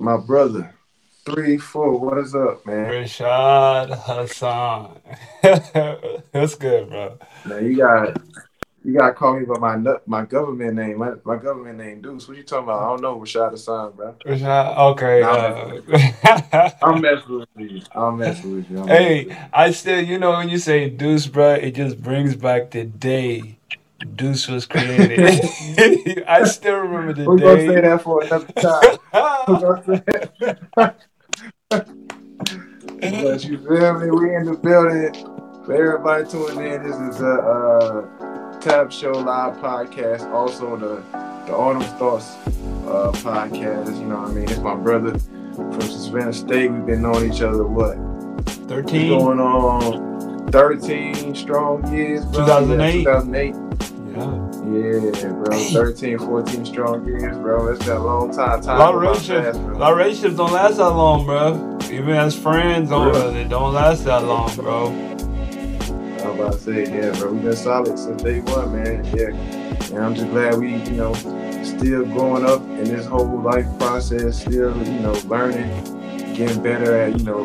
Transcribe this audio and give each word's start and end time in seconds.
My 0.00 0.16
brother, 0.16 0.72
three, 1.24 1.58
four. 1.58 1.98
What 1.98 2.18
is 2.18 2.32
up, 2.32 2.64
man? 2.64 2.88
Rashad 2.88 3.90
Hassan. 3.90 5.00
That's 6.32 6.54
good, 6.54 6.88
bro. 6.88 7.18
Now 7.44 7.58
you 7.58 7.76
got 7.76 8.16
you 8.84 8.96
got 8.96 9.08
to 9.08 9.12
call 9.14 9.40
me 9.40 9.44
by 9.44 9.58
my 9.58 9.96
my 10.06 10.24
government 10.24 10.76
name. 10.76 10.98
My, 10.98 11.14
my 11.24 11.36
government 11.36 11.78
name, 11.78 12.00
Deuce. 12.00 12.28
What 12.28 12.36
you 12.36 12.44
talking 12.44 12.64
about? 12.64 12.80
I 12.80 12.88
don't 12.90 13.02
know 13.02 13.18
Rashad 13.18 13.50
Hassan, 13.50 13.92
bro. 13.96 14.14
Rashad, 14.24 14.78
okay. 14.92 15.20
Nah, 15.20 16.52
Uh, 16.52 16.70
I'm 16.82 17.00
messing 17.00 17.38
with 17.40 17.48
you. 17.56 17.82
I'm 17.92 18.18
messing 18.18 18.54
with 18.54 18.70
you. 18.70 18.78
I'm 18.78 18.86
messing 18.86 18.86
with 18.86 18.88
hey, 18.88 19.24
you. 19.24 19.36
I 19.52 19.70
still, 19.72 20.00
you 20.00 20.18
know, 20.20 20.30
when 20.30 20.48
you 20.48 20.58
say 20.58 20.88
Deuce, 20.88 21.26
bro, 21.26 21.54
it 21.54 21.72
just 21.74 22.00
brings 22.00 22.36
back 22.36 22.70
the 22.70 22.84
day 22.84 23.58
Deuce 24.14 24.46
was 24.46 24.64
created. 24.64 25.18
I 26.28 26.44
still 26.44 26.76
remember 26.76 27.14
the 27.14 27.22
day. 27.22 27.26
We're 27.26 27.38
gonna 27.38 27.66
say 27.66 27.80
that 27.80 28.02
for 28.02 28.22
another 28.22 28.52
time. 28.52 28.98
We're 29.48 29.60
gonna 29.60 29.82
say 29.84 30.02
that. 30.76 30.96
But 31.70 33.44
you 33.44 33.58
feel 33.58 33.98
me? 33.98 34.10
We 34.10 34.34
in 34.34 34.44
the 34.44 34.58
building. 34.62 35.14
For 35.64 35.74
everybody 35.74 36.28
tuning 36.28 36.72
in, 36.72 36.82
this 36.82 36.96
is 36.96 37.20
a 37.20 37.30
uh, 37.30 38.58
Tap 38.60 38.92
Show 38.92 39.12
Live 39.12 39.56
podcast. 39.58 40.30
Also 40.32 40.76
the 40.76 40.96
the 41.46 41.56
Arnold's 41.56 41.88
Thoughts 41.92 42.36
uh, 42.86 43.10
podcast. 43.14 43.98
You 43.98 44.06
know 44.06 44.20
what 44.20 44.30
I 44.30 44.34
mean? 44.34 44.50
It's 44.50 44.58
my 44.58 44.74
brother 44.74 45.18
from 45.54 45.80
Savannah 45.80 46.32
State. 46.32 46.70
We've 46.70 46.84
been 46.84 47.02
knowing 47.02 47.32
each 47.32 47.40
other 47.40 47.64
what? 47.64 47.96
13? 48.68 49.18
going 49.18 49.40
on 49.40 50.48
13 50.50 51.34
strong 51.34 51.90
years, 51.92 52.22
2008? 52.32 52.96
Yeah, 52.96 53.20
2008. 53.20 53.77
Yeah. 54.18 55.22
Yeah, 55.22 55.32
bro. 55.32 55.58
13, 55.58 56.18
14 56.18 56.64
strong 56.64 57.06
years, 57.06 57.36
bro. 57.38 57.72
That's 57.72 57.86
that 57.86 58.00
long 58.00 58.32
time. 58.32 58.60
time 58.60 58.76
A 58.76 58.78
lot 58.78 58.94
of 58.94 59.00
relationships, 59.00 59.56
a 59.56 59.60
lot 59.60 59.92
of 59.92 59.98
relationships 59.98 60.36
don't 60.36 60.52
last 60.52 60.76
that 60.76 60.90
long, 60.90 61.24
bro. 61.24 61.78
Even 61.90 62.10
as 62.10 62.36
friends, 62.38 62.90
don't, 62.90 63.12
they 63.32 63.44
don't 63.44 63.72
last 63.72 64.04
that 64.04 64.24
long, 64.24 64.54
bro. 64.56 64.88
I 64.88 66.30
was 66.30 66.38
about 66.38 66.52
to 66.52 66.58
say, 66.58 66.82
yeah, 66.82 67.18
bro. 67.18 67.32
We've 67.32 67.42
been 67.42 67.56
solid 67.56 67.98
since 67.98 68.22
day 68.22 68.40
one, 68.40 68.72
man. 68.72 69.04
Yeah. 69.16 69.30
And 69.90 69.98
I'm 70.04 70.14
just 70.14 70.28
glad 70.30 70.56
we, 70.56 70.74
you 70.74 70.90
know, 70.92 71.14
still 71.62 72.04
growing 72.04 72.44
up 72.44 72.60
in 72.62 72.84
this 72.84 73.06
whole 73.06 73.40
life 73.40 73.66
process, 73.78 74.40
still, 74.40 74.76
you 74.76 75.00
know, 75.00 75.12
learning, 75.26 75.70
getting 76.34 76.62
better 76.62 76.94
at, 76.94 77.18
you 77.18 77.24
know, 77.24 77.44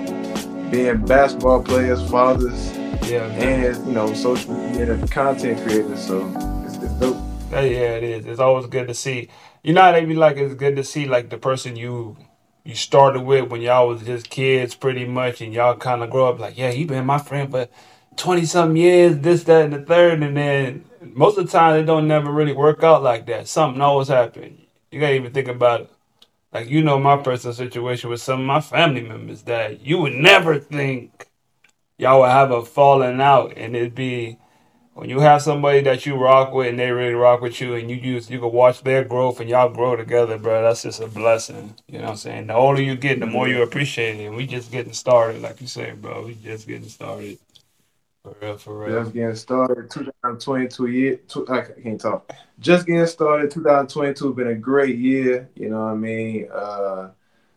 being 0.69 1.05
basketball 1.05 1.61
players, 1.63 2.01
fathers, 2.09 2.75
Yeah, 3.07 3.25
and, 3.27 3.85
you 3.88 3.94
know, 3.94 4.13
social 4.13 4.53
media 4.53 4.97
content 5.07 5.61
creators. 5.66 6.05
So 6.05 6.25
it's 6.94 6.99
dope. 6.99 7.17
Yeah, 7.52 7.61
it 7.61 8.03
is. 8.03 8.25
It's 8.25 8.39
always 8.39 8.67
good 8.67 8.88
to 8.88 8.94
see. 8.94 9.30
You 9.63 9.73
know 9.73 9.91
they 9.91 10.05
be 10.05 10.16
like, 10.16 10.38
it's 10.38 10.55
good 10.55 10.75
to 10.75 10.83
see 10.83 11.05
like 11.05 11.30
the 11.30 11.38
person 11.38 11.75
you 11.75 12.17
you 12.63 12.75
started 12.75 13.22
with 13.22 13.50
when 13.50 13.61
y'all 13.61 13.89
was 13.89 14.03
just 14.03 14.30
kids, 14.30 14.73
pretty 14.75 15.05
much, 15.05 15.41
and 15.41 15.53
y'all 15.53 15.75
kind 15.75 16.02
of 16.02 16.09
grow 16.09 16.30
up 16.30 16.39
like, 16.39 16.58
yeah, 16.58 16.72
he 16.72 16.85
been 16.85 17.05
my 17.05 17.17
friend 17.17 17.52
for 17.52 17.67
twenty 18.16 18.45
something 18.45 18.77
years, 18.77 19.19
this, 19.19 19.44
that, 19.45 19.66
and 19.66 19.73
the 19.73 19.81
third, 19.81 20.23
and 20.23 20.38
then 20.38 20.85
most 21.02 21.38
of 21.38 21.45
the 21.45 21.52
time 21.52 21.80
it 21.80 21.83
don't 21.83 22.08
never 22.08 22.31
really 22.31 22.53
work 22.53 22.83
out 22.83 23.03
like 23.03 23.25
that. 23.28 23.47
Something 23.47 23.81
always 23.81 24.07
happen. 24.07 24.61
You 24.91 25.00
gotta 25.00 25.16
even 25.16 25.33
think 25.33 25.47
about 25.47 25.81
it. 25.81 25.91
Like 26.52 26.69
you 26.69 26.83
know 26.83 27.00
my 27.00 27.17
personal 27.17 27.53
situation 27.53 28.09
with 28.09 28.22
some 28.22 28.41
of 28.41 28.45
my 28.45 28.61
family 28.61 29.02
members 29.02 29.44
that 29.44 29.81
you 29.81 29.97
would 30.00 30.13
never 30.13 30.59
think 30.59 31.28
y'all 31.97 32.22
would 32.22 32.30
have 32.30 32.52
a 32.52 32.63
falling 32.63 33.22
out, 33.22 33.53
and 33.57 33.75
it'd 33.75 33.95
be 33.95 34.38
when 34.94 35.09
you 35.09 35.19
have 35.19 35.41
somebody 35.41 35.81
that 35.81 36.05
you 36.05 36.16
rock 36.16 36.53
with 36.53 36.67
and 36.67 36.80
they 36.80 36.91
really 36.91 37.13
rock 37.13 37.41
with 37.41 37.59
you 37.59 37.73
and 37.75 37.89
you 37.89 37.95
use 37.95 38.30
you 38.30 38.39
can 38.39 38.52
watch 38.52 38.83
their 38.83 39.03
growth 39.03 39.39
and 39.39 39.50
y'all 39.50 39.69
grow 39.69 39.95
together, 39.95 40.38
bro, 40.38 40.61
that's 40.61 40.83
just 40.83 41.02
a 41.02 41.08
blessing. 41.08 41.73
You 41.88 41.97
know 41.97 42.05
what 42.05 42.11
I'm 42.11 42.17
saying? 42.17 42.47
The 42.47 42.53
older 42.53 42.81
you 42.81 42.95
get, 42.95 43.19
the 43.19 43.25
more 43.25 43.47
you 43.47 43.63
appreciate 43.63 44.19
it. 44.19 44.25
And 44.25 44.35
we 44.35 44.45
just 44.45 44.72
getting 44.72 44.94
started, 44.94 45.41
like 45.41 45.61
you 45.61 45.67
say, 45.67 45.91
bro. 45.91 46.25
We 46.25 46.35
just 46.35 46.67
getting 46.67 46.89
started. 46.89 47.39
For 48.23 48.35
real, 48.41 48.58
for 48.58 48.78
real. 48.78 49.03
Just 49.03 49.13
getting 49.13 49.35
started. 49.35 49.90
2022 49.90 50.88
year. 50.88 51.19
Two, 51.28 51.47
I 51.50 51.62
can't 51.62 52.00
talk. 52.00 52.31
Just 52.59 52.85
getting 52.85 53.07
started. 53.07 53.51
2022 53.51 54.34
been 54.34 54.47
a 54.47 54.56
great 54.56 54.97
year. 54.97 55.50
You 55.56 55.69
know 55.69 55.85
what 55.85 55.91
I 55.91 55.96
mean? 55.96 56.47
Uh, 56.53 57.09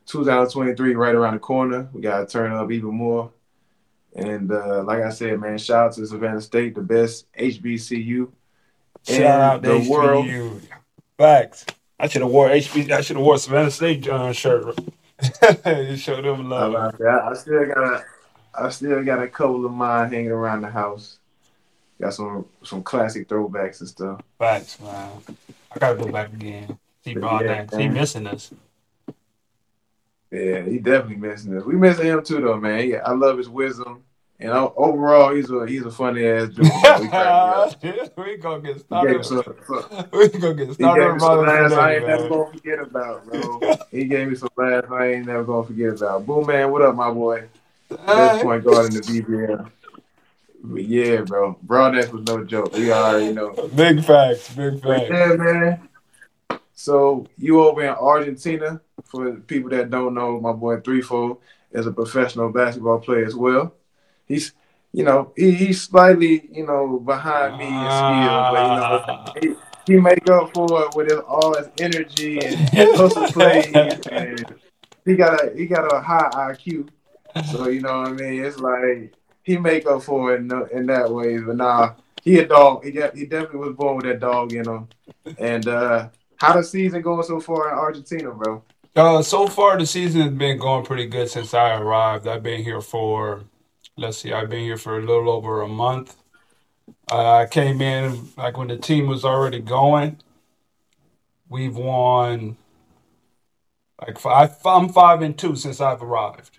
2023 0.06 0.94
right 0.94 1.14
around 1.14 1.34
the 1.34 1.40
corner. 1.40 1.88
We 1.92 2.00
gotta 2.00 2.26
turn 2.26 2.52
up 2.52 2.70
even 2.72 2.94
more. 2.94 3.30
And 4.16 4.50
uh, 4.50 4.82
like 4.84 5.02
I 5.02 5.10
said, 5.10 5.38
man, 5.38 5.58
shout 5.58 5.88
out 5.88 5.92
to 5.94 6.06
Savannah 6.06 6.40
State, 6.40 6.74
the 6.74 6.80
best 6.80 7.30
HBCU 7.34 8.28
in 9.08 9.14
Shout 9.14 9.40
out 9.40 9.62
to 9.62 9.78
the 9.78 9.90
world. 9.90 10.26
Facts. 11.18 11.66
I 11.98 12.08
should 12.08 12.22
have 12.22 12.30
wore 12.30 12.48
HB 12.48 12.90
I 12.90 13.00
should 13.02 13.16
have 13.16 13.24
wore 13.24 13.38
Savannah 13.38 13.70
State 13.70 14.08
uh, 14.08 14.32
shirt. 14.32 14.78
you 15.66 15.96
show 15.96 16.20
them 16.20 16.52
I, 16.52 16.66
love. 16.66 16.98
that. 16.98 17.22
I 17.24 17.34
still 17.34 17.66
got 17.66 17.78
a, 17.78 18.04
I 18.58 18.68
still 18.70 19.04
got 19.04 19.22
a 19.22 19.28
couple 19.28 19.64
of 19.66 19.72
mine 19.72 20.10
hanging 20.10 20.30
around 20.30 20.62
the 20.62 20.70
house. 20.70 21.18
Got 22.00 22.14
some 22.14 22.46
some 22.62 22.82
classic 22.82 23.28
throwbacks 23.28 23.80
and 23.80 23.88
stuff. 23.88 24.20
Facts, 24.38 24.80
man. 24.80 25.10
I 25.72 25.78
gotta 25.78 25.96
go 25.96 26.10
back 26.10 26.32
again. 26.32 26.78
See 27.04 27.14
Brown 27.14 27.44
yeah, 27.44 27.66
He 27.78 27.88
missing 27.88 28.26
us. 28.26 28.50
Yeah, 30.30 30.62
he 30.62 30.78
definitely 30.78 31.16
missing 31.16 31.56
us. 31.56 31.64
We 31.64 31.76
missing 31.76 32.06
him 32.06 32.24
too, 32.24 32.40
though, 32.40 32.58
man. 32.58 32.88
Yeah, 32.88 33.02
I 33.06 33.12
love 33.12 33.38
his 33.38 33.48
wisdom, 33.48 34.02
and 34.38 34.50
overall, 34.50 35.34
he's 35.34 35.50
a 35.50 35.66
he's 35.66 35.82
a 35.84 35.90
funny 35.90 36.26
ass 36.26 36.48
dude. 36.48 36.58
We 36.64 36.70
crack 37.08 37.82
me 37.82 38.06
we 38.16 38.36
gonna 38.36 38.60
get 38.62 38.76
He 38.76 39.06
gave 39.06 39.24
started. 39.24 39.64
some. 39.66 40.08
We 40.12 40.28
gonna 40.28 40.54
get 40.54 40.68
He 40.68 40.74
started 40.74 41.02
gave 41.04 41.14
me 41.14 41.20
some 41.20 41.46
laughs 41.46 41.72
I 41.74 41.94
ain't 41.94 42.06
never 42.06 42.28
gonna 42.28 42.50
forget 42.52 42.78
about, 42.80 43.26
bro. 43.26 43.60
He 43.90 44.04
gave 44.04 44.28
me 44.28 44.34
some 44.34 44.48
laughs 44.56 44.88
I 44.90 45.06
ain't 45.12 45.26
never 45.26 45.44
gonna 45.44 45.66
forget 45.66 45.88
about. 45.94 46.26
Boom, 46.26 46.46
man, 46.46 46.70
what 46.70 46.82
up, 46.82 46.94
my 46.94 47.10
boy? 47.10 47.44
Best 47.88 48.42
point 48.42 48.64
guard 48.64 48.86
in 48.88 48.94
the 48.94 49.00
BBL. 49.00 49.70
But 50.64 50.84
yeah, 50.84 51.20
bro, 51.22 51.58
Broadnax 51.66 52.10
was 52.12 52.24
no 52.24 52.44
joke. 52.44 52.72
We 52.74 52.92
already 52.92 53.32
know. 53.32 53.52
Big 53.74 54.02
facts, 54.04 54.52
big 54.54 54.82
facts. 54.82 55.08
yeah, 55.08 55.32
man. 55.36 55.88
So 56.74 57.26
you 57.38 57.62
over 57.62 57.82
in 57.82 57.88
Argentina? 57.90 58.80
For 59.04 59.34
people 59.36 59.70
that 59.70 59.90
don't 59.90 60.14
know, 60.14 60.40
my 60.40 60.52
boy 60.52 60.80
Threefold 60.80 61.40
is 61.70 61.86
a 61.86 61.92
professional 61.92 62.50
basketball 62.50 62.98
player 62.98 63.24
as 63.24 63.36
well. 63.36 63.72
He's, 64.26 64.52
you 64.92 65.04
know, 65.04 65.32
he, 65.36 65.52
he's 65.52 65.82
slightly, 65.82 66.48
you 66.52 66.66
know, 66.66 66.98
behind 66.98 67.58
me 67.58 67.66
in 67.66 67.70
skill, 67.70 68.40
but 68.50 68.62
you 68.62 68.76
know, 68.76 69.04
Ah. 69.08 69.32
he, 69.40 69.54
he 69.94 70.00
make 70.00 70.28
up 70.30 70.52
for 70.52 70.82
it 70.84 70.94
with 70.96 71.10
his, 71.10 71.20
all 71.20 71.56
his 71.56 71.68
energy 71.78 72.38
and 72.44 72.68
hustle 72.96 73.26
plays, 73.32 73.74
and 74.10 74.54
he 75.04 75.14
got 75.16 75.44
a 75.44 75.52
he 75.56 75.66
got 75.66 75.92
a 75.92 76.00
high 76.00 76.28
IQ. 76.52 76.88
So 77.52 77.68
you 77.68 77.80
know 77.80 78.00
what 78.00 78.08
I 78.08 78.12
mean. 78.12 78.44
It's 78.44 78.58
like 78.58 79.12
he 79.42 79.56
make 79.58 79.86
up 79.86 80.02
for 80.02 80.34
it 80.34 80.40
in, 80.40 80.50
in 80.72 80.86
that 80.86 81.10
way. 81.10 81.38
But 81.38 81.56
nah, 81.56 81.92
he 82.22 82.38
a 82.38 82.46
dog. 82.46 82.84
He 82.84 82.90
got, 82.90 83.14
he 83.14 83.26
definitely 83.26 83.60
was 83.60 83.76
born 83.76 83.96
with 83.98 84.06
that 84.06 84.18
dog 84.20 84.52
in 84.52 84.66
him. 84.68 84.88
And 85.38 85.68
uh 85.68 86.08
how 86.36 86.54
the 86.54 86.62
season 86.64 87.00
going 87.02 87.22
so 87.22 87.40
far 87.40 87.68
in 87.70 87.78
Argentina, 87.78 88.30
bro? 88.30 88.62
Uh, 88.94 89.22
so 89.22 89.46
far 89.46 89.78
the 89.78 89.86
season 89.86 90.22
has 90.22 90.30
been 90.32 90.58
going 90.58 90.84
pretty 90.84 91.06
good 91.06 91.28
since 91.30 91.54
I 91.54 91.76
arrived. 91.78 92.26
I've 92.26 92.42
been 92.42 92.62
here 92.64 92.80
for, 92.80 93.44
let's 93.96 94.18
see, 94.18 94.32
I've 94.32 94.50
been 94.50 94.64
here 94.64 94.76
for 94.76 94.98
a 94.98 95.00
little 95.00 95.30
over 95.30 95.62
a 95.62 95.68
month. 95.68 96.16
Uh, 97.10 97.38
I 97.38 97.46
came 97.46 97.80
in 97.80 98.28
like 98.36 98.56
when 98.56 98.68
the 98.68 98.76
team 98.76 99.06
was 99.06 99.24
already 99.24 99.60
going. 99.60 100.20
We've 101.48 101.76
won 101.76 102.56
like 104.00 104.18
five. 104.18 104.56
I'm 104.64 104.88
five 104.88 105.22
and 105.22 105.36
two 105.36 105.56
since 105.56 105.80
I've 105.80 106.02
arrived. 106.02 106.58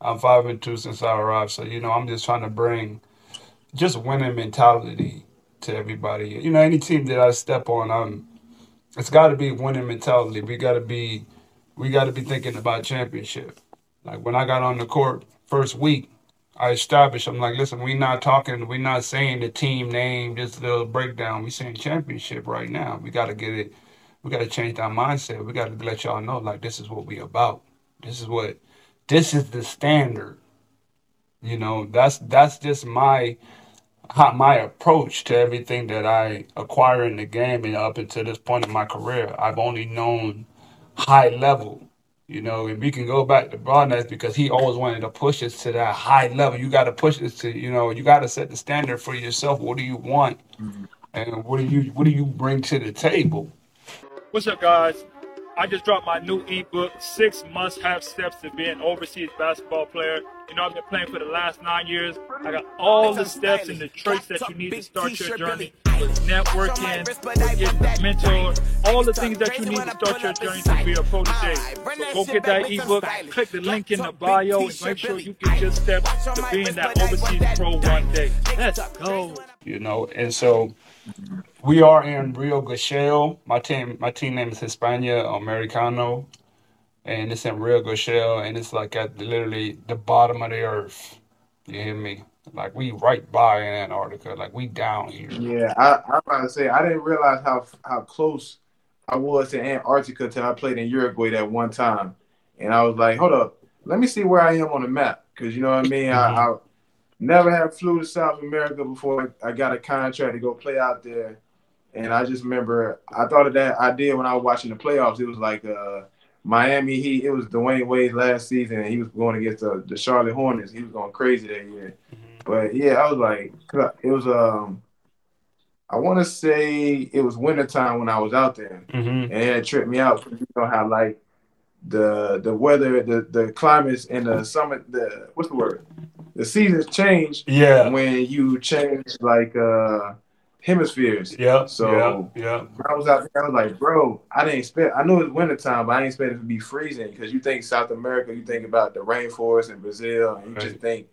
I'm 0.00 0.18
five 0.18 0.46
and 0.46 0.62
two 0.62 0.76
since 0.76 1.02
I 1.02 1.18
arrived. 1.18 1.50
So 1.50 1.64
you 1.64 1.80
know, 1.80 1.92
I'm 1.92 2.08
just 2.08 2.24
trying 2.24 2.42
to 2.42 2.48
bring 2.48 3.00
just 3.74 3.98
winning 3.98 4.34
mentality 4.34 5.24
to 5.62 5.76
everybody. 5.76 6.28
You 6.28 6.50
know, 6.50 6.60
any 6.60 6.78
team 6.78 7.06
that 7.06 7.20
I 7.20 7.30
step 7.32 7.68
on, 7.68 7.90
I'm. 7.90 8.28
It's 8.96 9.10
got 9.10 9.28
to 9.28 9.36
be 9.36 9.52
winning 9.52 9.86
mentality. 9.86 10.40
We 10.40 10.56
got 10.56 10.72
to 10.72 10.80
be, 10.80 11.26
we 11.76 11.90
got 11.90 12.04
to 12.04 12.12
be 12.12 12.22
thinking 12.22 12.56
about 12.56 12.84
championship. 12.84 13.60
Like 14.02 14.24
when 14.24 14.34
I 14.34 14.44
got 14.46 14.62
on 14.62 14.78
the 14.78 14.86
court 14.86 15.24
first 15.46 15.74
week, 15.74 16.10
I 16.58 16.70
established. 16.72 17.28
I'm 17.28 17.38
like, 17.38 17.56
listen, 17.56 17.80
we're 17.80 17.98
not 17.98 18.22
talking. 18.22 18.68
we're 18.68 18.78
not 18.78 19.04
saying 19.04 19.40
the 19.40 19.50
team 19.50 19.90
name, 19.90 20.36
just 20.36 20.58
a 20.58 20.62
little 20.62 20.86
breakdown. 20.86 21.44
We're 21.44 21.50
saying 21.50 21.76
championship 21.76 22.46
right 22.48 22.70
now. 22.70 23.00
We 23.02 23.10
got 23.10 23.26
to 23.26 23.34
get 23.34 23.54
it. 23.54 23.74
We 24.22 24.30
got 24.30 24.40
to 24.40 24.48
change 24.48 24.78
our 24.80 24.90
mindset. 24.90 25.44
We 25.44 25.52
got 25.54 25.78
to 25.78 25.84
let 25.84 26.04
y'all 26.04 26.20
know, 26.22 26.38
like, 26.38 26.62
this 26.62 26.80
is 26.80 26.90
what 26.90 27.06
we 27.06 27.20
about. 27.20 27.62
This 28.02 28.20
is 28.20 28.28
what, 28.28 28.58
this 29.08 29.34
is 29.34 29.50
the 29.50 29.62
standard. 29.64 30.38
You 31.42 31.58
know, 31.58 31.86
that's 31.86 32.18
that's 32.18 32.58
just 32.58 32.86
my 32.86 33.38
how 34.10 34.32
my 34.32 34.56
approach 34.56 35.24
to 35.24 35.36
everything 35.36 35.88
that 35.88 36.06
I 36.06 36.46
acquire 36.56 37.04
in 37.04 37.16
the 37.16 37.26
game 37.26 37.64
and 37.64 37.76
up 37.76 37.98
until 37.98 38.24
this 38.24 38.38
point 38.38 38.66
in 38.66 38.72
my 38.72 38.86
career. 38.86 39.34
I've 39.38 39.58
only 39.58 39.86
known 39.86 40.46
high 40.96 41.30
level. 41.30 41.87
You 42.30 42.42
know, 42.42 42.66
and 42.66 42.78
we 42.78 42.90
can 42.90 43.06
go 43.06 43.24
back 43.24 43.50
to 43.52 43.56
Broadnax 43.56 44.06
because 44.06 44.36
he 44.36 44.50
always 44.50 44.76
wanted 44.76 45.00
to 45.00 45.08
push 45.08 45.42
us 45.42 45.62
to 45.62 45.72
that 45.72 45.94
high 45.94 46.28
level. 46.28 46.60
You 46.60 46.68
got 46.68 46.84
to 46.84 46.92
push 46.92 47.22
us 47.22 47.34
to, 47.36 47.50
you 47.50 47.72
know, 47.72 47.88
you 47.88 48.02
got 48.02 48.20
to 48.20 48.28
set 48.28 48.50
the 48.50 48.56
standard 48.56 48.98
for 48.98 49.14
yourself. 49.14 49.60
What 49.60 49.78
do 49.78 49.82
you 49.82 49.96
want, 49.96 50.38
and 51.14 51.42
what 51.42 51.56
do 51.56 51.64
you 51.64 51.90
what 51.92 52.04
do 52.04 52.10
you 52.10 52.26
bring 52.26 52.60
to 52.62 52.78
the 52.78 52.92
table? 52.92 53.50
What's 54.32 54.46
up, 54.46 54.60
guys? 54.60 55.06
I 55.56 55.66
just 55.66 55.86
dropped 55.86 56.04
my 56.04 56.18
new 56.18 56.44
ebook, 56.44 56.92
Six 57.00 57.44
Must 57.50 57.80
Have 57.80 58.04
Steps 58.04 58.36
to 58.42 58.50
Be 58.50 58.66
an 58.66 58.82
Overseas 58.82 59.30
Basketball 59.38 59.86
Player. 59.86 60.18
You 60.50 60.54
know, 60.54 60.64
I've 60.64 60.74
been 60.74 60.82
playing 60.90 61.06
for 61.06 61.18
the 61.18 61.24
last 61.24 61.62
nine 61.62 61.86
years. 61.86 62.18
I 62.44 62.52
got 62.52 62.66
all 62.78 63.14
the 63.14 63.24
steps 63.24 63.70
and 63.70 63.78
the 63.78 63.88
traits 63.88 64.26
that 64.26 64.46
you 64.50 64.54
need 64.54 64.74
to 64.74 64.82
start 64.82 65.18
your 65.18 65.38
journey 65.38 65.72
with 66.00 66.20
networking, 66.26 67.06
with 67.06 67.58
getting 67.58 67.68
a 67.68 68.02
mentor, 68.02 68.54
all 68.84 69.02
the 69.04 69.12
things 69.12 69.38
that 69.38 69.58
you 69.58 69.66
need 69.66 69.82
to 69.82 69.90
start 69.90 70.22
your 70.22 70.32
journey 70.32 70.62
to 70.62 70.84
be 70.84 70.92
a 70.94 71.02
pro 71.02 71.24
today. 71.24 71.54
So 72.12 72.14
go 72.14 72.24
get 72.24 72.44
that 72.44 72.70
ebook, 72.70 73.04
click 73.30 73.48
the 73.50 73.60
link 73.60 73.90
in 73.90 74.00
the 74.00 74.12
bio, 74.12 74.60
and 74.60 74.80
make 74.84 74.98
sure 74.98 75.18
you 75.18 75.34
get 75.34 75.60
your 75.60 75.72
steps 75.72 76.24
to 76.24 76.46
being 76.50 76.74
that 76.74 77.00
overseas 77.00 77.42
pro 77.56 77.76
one 77.76 78.12
day. 78.12 78.30
Let's 78.56 78.88
go. 78.98 79.34
You 79.64 79.80
know, 79.80 80.06
and 80.14 80.32
so 80.32 80.74
we 81.62 81.82
are 81.82 82.04
in 82.04 82.32
Rio 82.32 82.60
Gallegos. 82.60 83.38
My 83.44 83.58
team, 83.58 83.96
my 84.00 84.10
team 84.10 84.34
name 84.36 84.50
is 84.50 84.60
Hispano 84.60 85.34
Americano, 85.34 86.26
and 87.04 87.32
it's 87.32 87.44
in 87.44 87.58
Rio 87.58 87.82
Gallegos, 87.82 88.46
and 88.46 88.56
it's 88.56 88.72
like 88.72 88.96
at 88.96 89.18
literally 89.18 89.78
the 89.88 89.96
bottom 89.96 90.42
of 90.42 90.50
the 90.50 90.62
earth. 90.62 91.18
You 91.66 91.82
hear 91.82 91.94
me? 91.94 92.24
Like 92.52 92.74
we 92.74 92.92
right 92.92 93.30
by 93.30 93.60
in 93.60 93.74
Antarctica, 93.74 94.34
like 94.34 94.52
we 94.54 94.66
down 94.66 95.08
here. 95.08 95.30
Yeah, 95.30 95.74
I, 95.76 95.92
I 95.92 96.10
was 96.10 96.22
about 96.26 96.42
to 96.42 96.48
say 96.48 96.68
I 96.68 96.82
didn't 96.82 97.02
realize 97.02 97.42
how 97.44 97.66
how 97.84 98.00
close 98.00 98.58
I 99.08 99.16
was 99.16 99.50
to 99.50 99.62
Antarctica 99.62 100.24
until 100.24 100.44
I 100.44 100.52
played 100.52 100.78
in 100.78 100.88
Uruguay 100.88 101.30
that 101.30 101.50
one 101.50 101.70
time, 101.70 102.14
and 102.58 102.74
I 102.74 102.82
was 102.82 102.96
like, 102.96 103.18
hold 103.18 103.32
up, 103.32 103.56
let 103.84 103.98
me 103.98 104.06
see 104.06 104.24
where 104.24 104.40
I 104.40 104.56
am 104.56 104.68
on 104.68 104.82
the 104.82 104.88
map, 104.88 105.24
because 105.34 105.56
you 105.56 105.62
know 105.62 105.70
what 105.70 105.86
I 105.86 105.88
mean. 105.88 106.10
Mm-hmm. 106.10 106.38
I, 106.38 106.52
I 106.52 106.56
never 107.20 107.50
have 107.50 107.76
flew 107.76 108.00
to 108.00 108.06
South 108.06 108.42
America 108.42 108.84
before 108.84 109.34
I 109.42 109.52
got 109.52 109.72
a 109.72 109.78
contract 109.78 110.34
to 110.34 110.38
go 110.38 110.54
play 110.54 110.78
out 110.78 111.02
there, 111.02 111.38
and 111.94 112.12
I 112.12 112.24
just 112.24 112.44
remember 112.44 113.00
I 113.16 113.26
thought 113.26 113.46
of 113.46 113.54
that 113.54 113.78
idea 113.78 114.16
when 114.16 114.26
I 114.26 114.34
was 114.34 114.44
watching 114.44 114.70
the 114.70 114.76
playoffs. 114.76 115.20
It 115.20 115.26
was 115.26 115.38
like 115.38 115.64
uh, 115.64 116.02
Miami 116.44 117.00
Heat. 117.00 117.24
It 117.24 117.30
was 117.30 117.46
Dwyane 117.46 117.86
Wade 117.86 118.14
last 118.14 118.48
season, 118.48 118.80
and 118.80 118.88
he 118.88 118.98
was 118.98 119.08
going 119.08 119.36
against 119.36 119.60
the, 119.60 119.82
the 119.86 119.96
Charlotte 119.96 120.34
Hornets. 120.34 120.70
He 120.70 120.82
was 120.82 120.92
going 120.92 121.12
crazy 121.12 121.48
that 121.48 121.66
year. 121.66 121.96
But 122.48 122.74
yeah, 122.74 122.94
I 122.94 123.10
was 123.10 123.18
like, 123.18 123.52
it 124.02 124.10
was 124.10 124.26
um, 124.26 124.82
I 125.90 125.96
want 125.96 126.18
to 126.18 126.24
say 126.24 126.94
it 127.12 127.20
was 127.20 127.36
wintertime 127.36 127.98
when 127.98 128.08
I 128.08 128.18
was 128.18 128.32
out 128.34 128.54
there, 128.56 128.84
Mm-hmm. 128.92 129.32
and 129.32 129.32
it 129.32 129.64
tripped 129.64 129.88
me 129.88 129.98
out. 129.98 130.24
You 130.30 130.46
know 130.56 130.66
how 130.66 130.88
like 130.88 131.18
the 131.86 132.40
the 132.42 132.52
weather, 132.54 133.02
the 133.02 133.22
the 133.30 133.52
climates, 133.52 134.06
and 134.06 134.26
the 134.26 134.44
summer, 134.44 134.84
the 134.88 135.28
what's 135.34 135.48
the 135.48 135.56
word? 135.56 135.86
The 136.34 136.44
seasons 136.44 136.86
change 136.86 137.44
Yeah. 137.46 137.88
when 137.88 138.26
you 138.26 138.58
change 138.60 139.16
like 139.20 139.54
uh 139.56 140.14
hemispheres. 140.62 141.36
Yeah. 141.38 141.66
So- 141.66 142.30
yeah. 142.34 142.62
When 142.76 142.86
I 142.90 142.94
was 142.94 143.06
out 143.08 143.28
there, 143.32 143.44
I 143.44 143.48
was 143.48 143.54
like, 143.54 143.78
bro, 143.78 144.20
I 144.30 144.44
didn't 144.44 144.58
expect. 144.60 144.94
I 144.96 145.02
knew 145.04 145.20
it 145.20 145.24
was 145.24 145.32
wintertime, 145.32 145.86
but 145.86 145.92
I 145.92 146.00
didn't 146.00 146.08
expect 146.08 146.32
it 146.32 146.38
to 146.38 146.42
be 146.44 146.58
freezing 146.58 147.10
because 147.10 147.32
you 147.32 147.40
think 147.40 147.62
South 147.64 147.90
America, 147.90 148.34
you 148.34 148.44
think 148.44 148.66
about 148.66 148.92
the 148.94 149.00
rainforest 149.00 149.70
in 149.70 149.78
Brazil, 149.80 150.36
and 150.36 150.46
you 150.48 150.52
Right. 150.54 150.62
just 150.62 150.76
think 150.80 151.06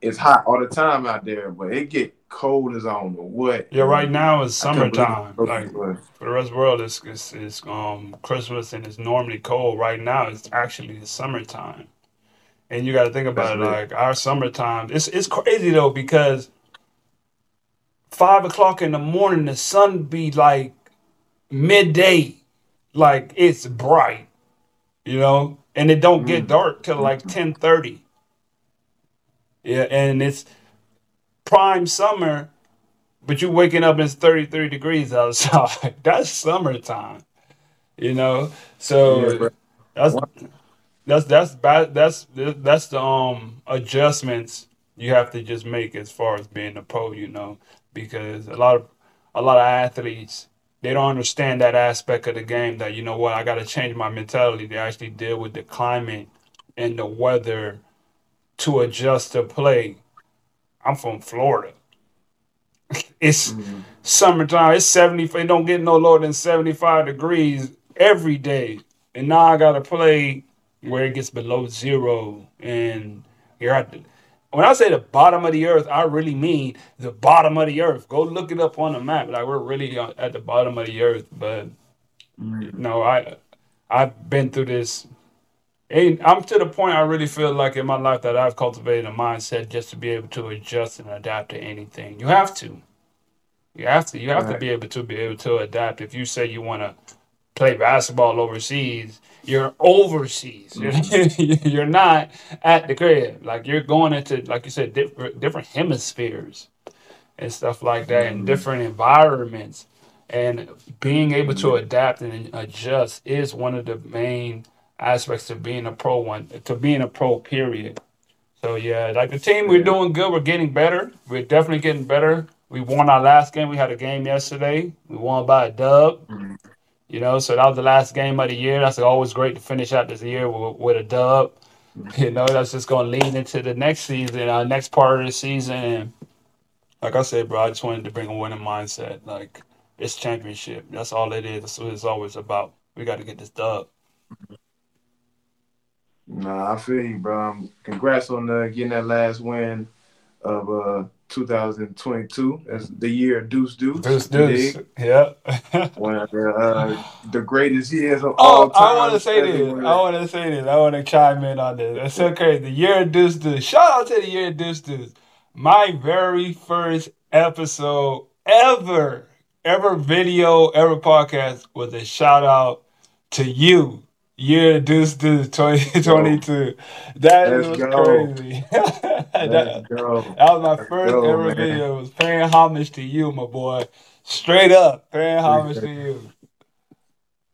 it's 0.00 0.18
hot 0.18 0.44
all 0.46 0.60
the 0.60 0.66
time 0.66 1.06
out 1.06 1.24
there, 1.24 1.50
but 1.50 1.72
it 1.72 1.90
get 1.90 2.14
cold 2.28 2.76
as 2.76 2.86
on 2.86 3.14
don't 3.14 3.32
what. 3.32 3.68
Yeah. 3.70 3.82
Right 3.84 4.10
now 4.10 4.42
it's 4.42 4.64
I 4.64 4.72
couldn't 4.74 4.90
believe 4.90 5.06
summertime. 5.08 5.34
Like 5.46 5.72
for 6.14 6.24
the 6.24 6.30
rest 6.30 6.46
of 6.46 6.52
the 6.52 6.58
world, 6.58 6.80
it's, 6.80 7.02
it's 7.04 7.32
it's 7.32 7.62
um 7.66 8.16
Christmas 8.22 8.72
and 8.72 8.86
it's 8.86 8.98
normally 8.98 9.38
cold. 9.38 9.78
Right 9.78 10.00
now, 10.00 10.28
it's 10.28 10.48
actually 10.52 10.98
the 10.98 11.06
summertime, 11.06 11.88
and 12.70 12.86
you 12.86 12.92
got 12.92 13.04
to 13.04 13.10
think 13.10 13.28
about 13.28 13.58
That's 13.58 13.60
it. 13.60 13.64
right. 13.64 13.80
Like 13.90 13.92
our 13.94 14.14
summertime, 14.14 14.90
it's 14.92 15.08
it's 15.08 15.26
crazy 15.26 15.70
though 15.70 15.90
because 15.90 16.50
five 18.10 18.44
o'clock 18.44 18.82
in 18.82 18.92
the 18.92 18.98
morning, 18.98 19.44
the 19.46 19.56
sun 19.56 20.04
be 20.04 20.30
like 20.30 20.74
midday, 21.50 22.36
like 22.94 23.32
it's 23.36 23.66
bright, 23.66 24.28
you 25.04 25.18
know, 25.18 25.58
and 25.74 25.90
it 25.90 26.00
don't 26.00 26.26
get 26.26 26.44
Mm. 26.44 26.48
dark 26.48 26.82
till 26.82 27.00
like 27.00 27.26
ten 27.26 27.54
thirty. 27.54 28.04
Yeah, 29.68 29.82
and 29.90 30.22
it's 30.22 30.46
prime 31.44 31.86
summer, 31.86 32.48
but 33.26 33.42
you're 33.42 33.50
waking 33.50 33.84
up 33.84 33.96
and 33.96 34.04
it's 34.04 34.14
33 34.14 34.70
degrees 34.70 35.12
outside. 35.12 35.94
That's 36.02 36.30
summertime, 36.30 37.20
you 37.98 38.14
know. 38.14 38.50
So 38.78 39.50
that's 39.92 40.16
that's 41.04 41.26
that's 41.26 41.54
bad. 41.54 41.92
That's 41.92 42.26
that's 42.34 42.86
the 42.86 42.98
um 42.98 43.60
adjustments 43.66 44.68
you 44.96 45.12
have 45.12 45.30
to 45.32 45.42
just 45.42 45.66
make 45.66 45.94
as 45.94 46.10
far 46.10 46.36
as 46.36 46.46
being 46.46 46.78
a 46.78 46.82
pro, 46.82 47.12
you 47.12 47.28
know, 47.28 47.58
because 47.92 48.48
a 48.48 48.56
lot 48.56 48.76
of 48.76 48.88
a 49.34 49.42
lot 49.42 49.58
of 49.58 49.64
athletes 49.64 50.48
they 50.80 50.94
don't 50.94 51.10
understand 51.10 51.60
that 51.60 51.74
aspect 51.74 52.26
of 52.26 52.36
the 52.36 52.42
game. 52.42 52.78
That 52.78 52.94
you 52.94 53.02
know 53.02 53.18
what, 53.18 53.34
I 53.34 53.42
got 53.44 53.56
to 53.56 53.66
change 53.66 53.94
my 53.94 54.08
mentality 54.08 54.66
to 54.68 54.76
actually 54.76 55.10
deal 55.10 55.38
with 55.38 55.52
the 55.52 55.62
climate 55.62 56.28
and 56.74 56.98
the 56.98 57.04
weather 57.04 57.80
to 58.58 58.80
adjust 58.80 59.32
to 59.32 59.42
play. 59.42 59.96
I'm 60.84 60.96
from 60.96 61.20
Florida. 61.20 61.72
It's 63.20 63.52
Mhm. 63.52 63.82
summertime. 64.02 64.74
It's 64.74 64.86
70. 64.86 65.24
It 65.24 65.46
don't 65.46 65.64
get 65.64 65.80
no 65.82 65.96
lower 65.96 66.18
than 66.20 66.32
75 66.32 67.06
degrees 67.06 67.72
every 67.96 68.38
day. 68.38 68.80
And 69.14 69.28
now 69.28 69.40
I 69.40 69.56
got 69.56 69.72
to 69.72 69.80
play 69.80 70.44
where 70.82 71.04
it 71.06 71.14
gets 71.14 71.30
below 71.30 71.66
zero. 71.66 72.46
And 72.60 73.24
you're 73.58 73.74
at 73.74 73.90
the, 73.90 74.02
when 74.52 74.64
I 74.64 74.72
say 74.72 74.88
the 74.90 74.98
bottom 74.98 75.44
of 75.44 75.52
the 75.52 75.66
earth, 75.66 75.88
I 75.90 76.02
really 76.04 76.34
mean 76.34 76.76
the 76.98 77.10
bottom 77.10 77.58
of 77.58 77.66
the 77.66 77.82
earth. 77.82 78.08
Go 78.08 78.22
look 78.22 78.52
it 78.52 78.60
up 78.60 78.78
on 78.78 78.92
the 78.92 79.00
map. 79.00 79.28
Like 79.28 79.46
we're 79.46 79.58
really 79.58 79.98
at 79.98 80.32
the 80.32 80.38
bottom 80.38 80.78
of 80.78 80.86
the 80.86 81.02
earth. 81.02 81.26
But 81.32 81.66
Mhm. 82.40 82.74
no, 82.74 83.02
I 83.02 83.36
I've 83.90 84.30
been 84.30 84.50
through 84.50 84.66
this. 84.66 85.06
And 85.90 86.20
I'm 86.22 86.42
to 86.44 86.58
the 86.58 86.66
point 86.66 86.94
I 86.94 87.00
really 87.00 87.26
feel 87.26 87.52
like 87.52 87.76
in 87.76 87.86
my 87.86 87.96
life 87.98 88.22
that 88.22 88.36
I've 88.36 88.56
cultivated 88.56 89.06
a 89.06 89.10
mindset 89.12 89.70
just 89.70 89.90
to 89.90 89.96
be 89.96 90.10
able 90.10 90.28
to 90.28 90.48
adjust 90.48 91.00
and 91.00 91.08
adapt 91.08 91.50
to 91.50 91.56
anything. 91.58 92.20
You 92.20 92.26
have 92.26 92.54
to. 92.56 92.82
You 93.74 93.86
have 93.86 94.06
to. 94.06 94.18
You 94.18 94.30
have 94.30 94.44
to 94.46 94.52
Right. 94.52 94.60
be 94.60 94.68
able 94.70 94.88
to 94.88 95.02
be 95.02 95.16
able 95.16 95.36
to 95.38 95.58
adapt. 95.58 96.00
If 96.00 96.12
you 96.14 96.24
say 96.26 96.44
you 96.46 96.60
want 96.60 96.82
to 96.82 96.94
play 97.54 97.74
basketball 97.74 98.38
overseas, 98.38 99.20
you're 99.44 99.74
overseas. 99.80 100.76
You're, 100.76 100.92
you're 101.66 101.86
not 101.86 102.30
at 102.62 102.86
the 102.86 102.94
crib. 102.94 103.44
Like 103.44 103.66
you're 103.66 103.80
going 103.80 104.12
into, 104.12 104.42
like 104.42 104.66
you 104.66 104.70
said, 104.70 104.92
different 104.92 105.40
different 105.40 105.68
hemispheres 105.68 106.68
and 107.38 107.52
stuff 107.52 107.82
like 107.82 108.08
that, 108.08 108.26
and 108.26 108.42
Mhm. 108.42 108.46
different 108.46 108.82
environments. 108.82 109.86
And 110.28 110.68
being 111.00 111.32
able 111.32 111.54
to 111.54 111.76
adapt 111.76 112.20
and 112.20 112.50
adjust 112.54 113.22
is 113.24 113.54
one 113.54 113.74
of 113.74 113.86
the 113.86 113.96
main 114.04 114.66
aspects 114.98 115.46
to 115.48 115.54
being 115.54 115.86
a 115.86 115.92
pro. 115.92 116.18
One 116.18 116.48
to 116.64 116.74
being 116.74 117.02
a 117.02 117.08
pro. 117.08 117.38
Period. 117.40 118.00
So 118.62 118.74
yeah, 118.74 119.12
like 119.14 119.30
the 119.30 119.38
team, 119.38 119.68
we're 119.68 119.84
doing 119.84 120.12
good. 120.12 120.32
We're 120.32 120.40
getting 120.40 120.72
better. 120.72 121.12
We're 121.28 121.42
definitely 121.44 121.78
getting 121.80 122.04
better. 122.04 122.46
We 122.70 122.80
won 122.80 123.08
our 123.08 123.20
last 123.20 123.54
game. 123.54 123.68
We 123.68 123.76
had 123.76 123.90
a 123.90 123.96
game 123.96 124.26
yesterday. 124.26 124.92
We 125.08 125.16
won 125.16 125.46
by 125.46 125.66
a 125.66 125.70
dub. 125.70 126.26
Mhm. 126.28 126.58
You 127.08 127.20
know, 127.20 127.38
so 127.38 127.56
that 127.56 127.66
was 127.66 127.76
the 127.76 127.82
last 127.82 128.14
game 128.14 128.38
of 128.38 128.50
the 128.50 128.54
year. 128.54 128.80
That's 128.80 128.98
always 128.98 129.32
great 129.32 129.54
to 129.54 129.60
finish 129.60 129.92
out 129.94 130.08
this 130.08 130.22
year 130.22 130.48
with, 130.50 130.76
with 130.76 130.96
a 130.98 131.02
dub. 131.02 131.52
You 132.16 132.30
know, 132.30 132.46
that's 132.46 132.72
just 132.72 132.86
going 132.86 133.10
to 133.10 133.18
lead 133.18 133.34
into 133.34 133.62
the 133.62 133.74
next 133.74 134.00
season, 134.00 134.48
our 134.48 134.64
next 134.64 134.90
part 134.92 135.20
of 135.20 135.26
the 135.26 135.32
season. 135.32 135.74
And 135.76 136.12
like 137.02 137.16
I 137.16 137.22
said, 137.22 137.48
bro, 137.48 137.62
I 137.62 137.68
just 137.70 137.82
wanted 137.82 138.04
to 138.04 138.10
bring 138.10 138.28
a 138.28 138.36
winning 138.36 138.58
mindset. 138.58 139.20
Like 139.24 139.62
it's 139.98 140.16
championship. 140.16 140.84
That's 140.90 141.12
all 141.12 141.32
it 141.32 141.44
is. 141.44 141.62
That's 141.62 141.78
what 141.78 141.92
it's 141.92 142.04
always 142.04 142.36
about. 142.36 142.74
We 142.94 143.04
got 143.04 143.18
to 143.18 143.24
get 143.24 143.38
this 143.38 143.50
dub. 143.50 143.88
Nah, 146.38 146.72
I 146.72 146.76
feel 146.78 147.04
you, 147.04 147.18
bro. 147.18 147.50
Um, 147.50 147.70
congrats 147.82 148.30
on 148.30 148.48
uh, 148.48 148.68
getting 148.68 148.90
that 148.90 149.06
last 149.06 149.40
win 149.40 149.88
of 150.42 150.70
uh 150.70 151.04
2022. 151.28 152.62
That's 152.66 152.88
the 152.88 153.08
year 153.08 153.40
of 153.40 153.48
Deuce 153.48 153.76
Deuce. 153.76 154.00
Deuce, 154.00 154.28
deuce. 154.28 154.74
dig? 154.74 154.86
Yeah. 154.98 155.32
One 155.96 156.16
of 156.16 156.30
the, 156.30 156.48
uh, 156.48 157.02
the 157.30 157.42
greatest 157.42 157.92
years 157.92 158.22
of 158.22 158.34
Oh, 158.38 158.62
all 158.62 158.70
time. 158.70 158.82
I 158.82 158.96
want 158.96 159.12
to 159.14 159.20
say 159.20 159.40
this. 159.40 159.72
I 159.72 159.96
want 159.96 160.16
to 160.16 160.28
say 160.28 160.50
this. 160.50 160.66
I 160.66 160.76
want 160.76 160.94
to 160.94 161.02
chime 161.02 161.44
in 161.44 161.58
on 161.58 161.76
this. 161.76 161.96
That's 161.96 162.14
so 162.14 162.34
crazy. 162.34 162.64
The 162.64 162.70
year 162.70 163.02
of 163.02 163.12
Deuce 163.12 163.34
Deuce. 163.34 163.64
Shout 163.64 163.90
out 163.90 164.06
to 164.06 164.14
the 164.14 164.28
year 164.28 164.48
of 164.48 164.56
Deuce 164.56 164.80
Deuce. 164.80 165.12
My 165.54 165.92
very 166.00 166.52
first 166.52 167.10
episode 167.32 168.26
ever, 168.46 169.28
ever 169.64 169.96
video, 169.96 170.68
ever 170.68 170.96
podcast 170.96 171.66
was 171.74 171.92
a 171.94 172.04
shout 172.04 172.44
out 172.44 172.84
to 173.32 173.44
you. 173.44 174.02
Year 174.40 174.78
this 174.78 175.14
Deuce 175.14 175.48
2022. 175.48 176.76
That 177.16 177.50
Let's 177.50 177.66
was 177.66 177.78
go. 177.78 178.04
crazy. 178.04 178.64
that, 178.70 179.32
that 179.32 179.88
was 179.90 180.62
my 180.62 180.74
Let's 180.76 180.88
first 180.88 181.12
go, 181.12 181.28
ever 181.28 181.46
man. 181.48 181.56
video. 181.56 181.96
It 181.96 182.00
was 182.02 182.10
paying 182.10 182.48
homage 182.48 182.92
to 182.92 183.02
you, 183.02 183.32
my 183.32 183.46
boy. 183.46 183.88
Straight 184.22 184.70
up, 184.70 185.10
paying 185.10 185.40
homage 185.40 185.80
to 185.80 185.90
you. 185.90 186.32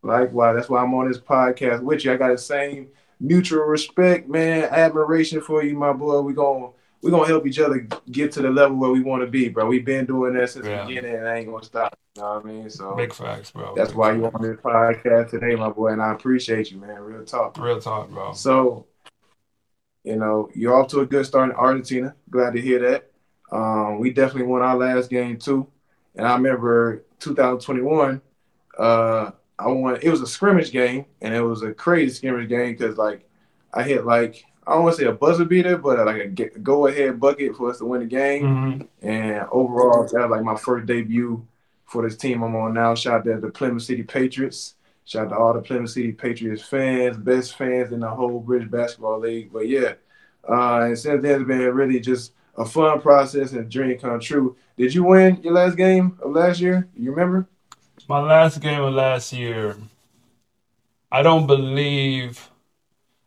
Likewise, 0.02 0.56
that's 0.56 0.68
why 0.68 0.82
I'm 0.82 0.92
on 0.92 1.08
this 1.08 1.18
podcast 1.18 1.82
with 1.82 2.04
you. 2.04 2.12
I 2.12 2.18
got 2.18 2.32
the 2.32 2.36
same 2.36 2.88
mutual 3.18 3.64
respect, 3.64 4.28
man, 4.28 4.64
admiration 4.64 5.40
for 5.40 5.64
you, 5.64 5.74
my 5.78 5.94
boy. 5.94 6.20
We 6.20 6.34
going 6.34 6.70
we're 7.04 7.10
gonna 7.10 7.26
help 7.26 7.46
each 7.46 7.58
other 7.58 7.86
get 8.10 8.32
to 8.32 8.40
the 8.40 8.48
level 8.48 8.78
where 8.78 8.90
we 8.90 9.02
want 9.02 9.20
to 9.22 9.26
be, 9.26 9.50
bro. 9.50 9.66
We've 9.66 9.84
been 9.84 10.06
doing 10.06 10.32
that 10.34 10.48
since 10.48 10.64
Yeah. 10.66 10.80
the 10.82 10.88
beginning, 10.88 11.16
and 11.16 11.28
I 11.28 11.36
ain't 11.36 11.50
gonna 11.50 11.62
stop. 11.62 11.94
You 12.16 12.22
know 12.22 12.34
what 12.36 12.44
I 12.46 12.48
mean? 12.48 12.70
So 12.70 12.94
Big 12.94 13.12
facts, 13.12 13.50
bro. 13.50 13.74
that's 13.76 13.90
Big 13.90 13.98
why 13.98 14.12
you 14.12 14.24
on 14.24 14.40
this 14.40 14.56
podcast 14.56 15.28
today, 15.28 15.54
my 15.54 15.68
boy, 15.68 15.88
and 15.88 16.00
I 16.00 16.12
appreciate 16.14 16.70
you, 16.70 16.78
man. 16.80 16.98
Real 17.00 17.22
talk. 17.26 17.58
Real 17.58 17.78
talk, 17.78 18.08
bro. 18.08 18.32
So, 18.32 18.86
you 20.02 20.16
know, 20.16 20.48
you're 20.54 20.74
off 20.74 20.88
to 20.88 21.00
a 21.00 21.06
good 21.06 21.26
start 21.26 21.50
in 21.50 21.56
Argentina. 21.56 22.14
Glad 22.30 22.54
to 22.54 22.60
hear 22.62 22.78
that. 22.78 23.10
Um, 23.52 23.98
we 24.00 24.10
definitely 24.10 24.46
won 24.50 24.62
our 24.62 24.76
last 24.76 25.10
game 25.10 25.36
too, 25.36 25.66
and 26.16 26.26
I 26.26 26.34
remember 26.36 27.04
2021. 27.20 28.22
Uh, 28.78 29.30
I 29.58 29.68
won. 29.68 29.98
It 30.00 30.08
was 30.08 30.22
a 30.22 30.26
scrimmage 30.26 30.72
game, 30.72 31.04
and 31.20 31.34
it 31.34 31.42
was 31.42 31.60
a 31.62 31.74
crazy 31.74 32.14
scrimmage 32.14 32.48
game 32.48 32.72
because 32.72 32.96
like 32.96 33.28
I 33.74 33.82
hit 33.82 34.06
like 34.06 34.42
I 34.66 34.74
don't 34.74 34.84
want 34.84 34.96
to 34.96 35.02
say 35.02 35.08
a 35.08 35.12
buzzer 35.12 35.44
beater, 35.44 35.76
but 35.76 36.04
like 36.06 36.22
a 36.22 36.58
go 36.58 36.86
ahead 36.86 37.20
bucket 37.20 37.56
for 37.56 37.70
us 37.70 37.78
to 37.78 37.84
win 37.84 38.00
the 38.00 38.06
game. 38.06 38.42
Mhm. 38.42 38.88
And 39.02 39.46
overall, 39.50 40.04
that 40.04 40.22
was 40.22 40.30
like 40.30 40.42
my 40.42 40.56
first 40.56 40.86
debut 40.86 41.44
for 41.84 42.02
this 42.02 42.16
team 42.16 42.42
I'm 42.42 42.56
on 42.56 42.74
now. 42.74 42.94
Shout 42.94 43.20
out 43.20 43.24
to 43.24 43.40
the 43.40 43.50
Plymouth 43.50 43.82
City 43.82 44.02
Patriots. 44.02 44.74
Shout 45.04 45.26
out 45.26 45.30
to 45.30 45.36
all 45.36 45.52
the 45.52 45.60
Plymouth 45.60 45.90
City 45.90 46.12
Patriots 46.12 46.62
fans, 46.62 47.16
best 47.18 47.56
fans 47.56 47.92
in 47.92 48.00
the 48.00 48.08
whole 48.08 48.40
British 48.40 48.68
Basketball 48.70 49.20
League. 49.20 49.52
But 49.52 49.68
yeah, 49.68 49.94
uh, 50.48 50.80
and 50.86 50.98
since 50.98 51.22
then 51.22 51.40
it's 51.40 51.48
been 51.48 51.60
really 51.74 52.00
just 52.00 52.32
a 52.56 52.64
fun 52.64 53.00
process 53.00 53.52
and 53.52 53.60
a 53.60 53.64
dream 53.64 53.98
come 53.98 54.18
true. 54.20 54.56
Did 54.78 54.94
you 54.94 55.04
win 55.04 55.40
your 55.42 55.52
last 55.52 55.76
game 55.76 56.18
of 56.22 56.32
last 56.32 56.60
year? 56.60 56.88
You 56.96 57.10
remember? 57.10 57.46
My 58.08 58.20
last 58.20 58.60
game 58.60 58.80
of 58.82 58.94
last 58.94 59.32
year, 59.32 59.76
I 61.12 61.22
don't 61.22 61.46
believe 61.46 62.50